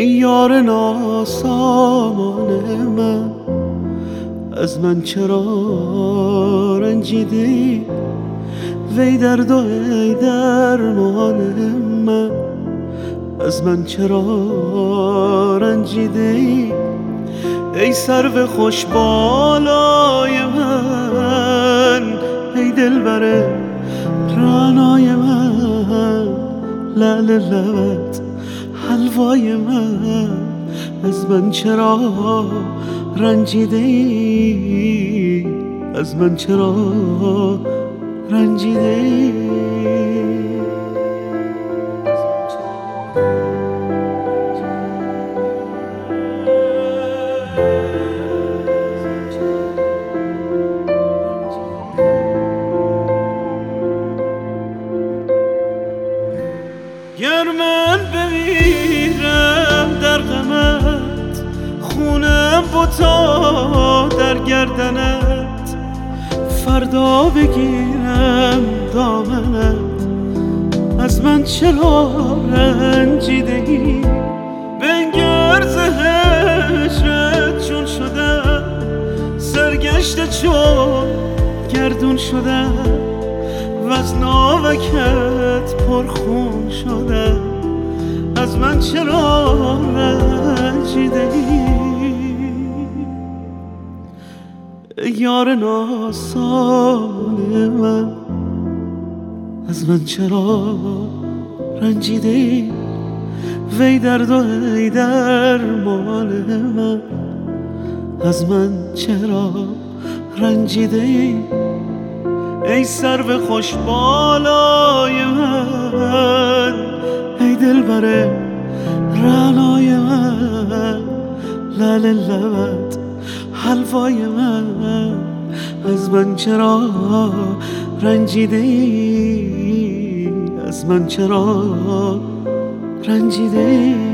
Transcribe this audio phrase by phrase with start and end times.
[0.00, 3.30] یار ناسامان من
[4.56, 7.86] از من چرا رنجیدی؟
[8.96, 11.36] وی درد و ای درمان
[12.06, 12.30] من
[13.40, 16.72] از من چرا رنجیدی؟
[17.74, 22.02] ای سرو خوش بالای من
[22.56, 23.44] ای دلبر
[24.36, 26.28] رانای من
[26.96, 28.31] لعل لبت
[29.02, 30.30] حلوای من
[31.04, 32.46] از من چرا
[33.16, 35.46] رنجیده ای
[35.94, 36.74] از من چرا
[38.30, 39.32] رنجیده ای
[57.58, 58.81] من بمیرم
[62.02, 65.76] خونم بوتا در گردنت.
[66.64, 68.62] فردا بگیرم
[68.94, 69.76] دامنت.
[70.98, 72.10] از من چرا
[72.52, 74.02] رنجیده ای
[74.80, 75.62] بنگر
[76.72, 78.62] هجرت چون شدم
[79.38, 81.06] سرگشته چون
[81.74, 82.72] گردون شدم
[83.88, 87.36] و از ناوکت پرخون شده.
[88.36, 89.54] از من چرا
[89.94, 91.28] رنجیده
[95.18, 97.36] یار ناسان
[97.68, 98.12] من.
[99.68, 100.76] از من چرا
[101.82, 102.70] رنجیده ای
[103.78, 104.34] وی درد و
[104.74, 106.28] ای درمان
[106.76, 107.02] من.
[108.24, 109.50] از من چرا
[110.38, 111.36] رنجیده ای
[112.66, 112.84] ای
[113.48, 116.74] خوش بالای من.
[117.40, 118.30] ای دلبر
[119.14, 121.02] رعنای من.
[121.78, 123.01] لال لبت
[123.62, 124.64] حلوای من
[125.84, 126.90] از من چرا
[128.00, 130.32] رنجیده ای؟
[130.66, 131.74] از من چرا
[133.04, 134.11] رنجیده ای؟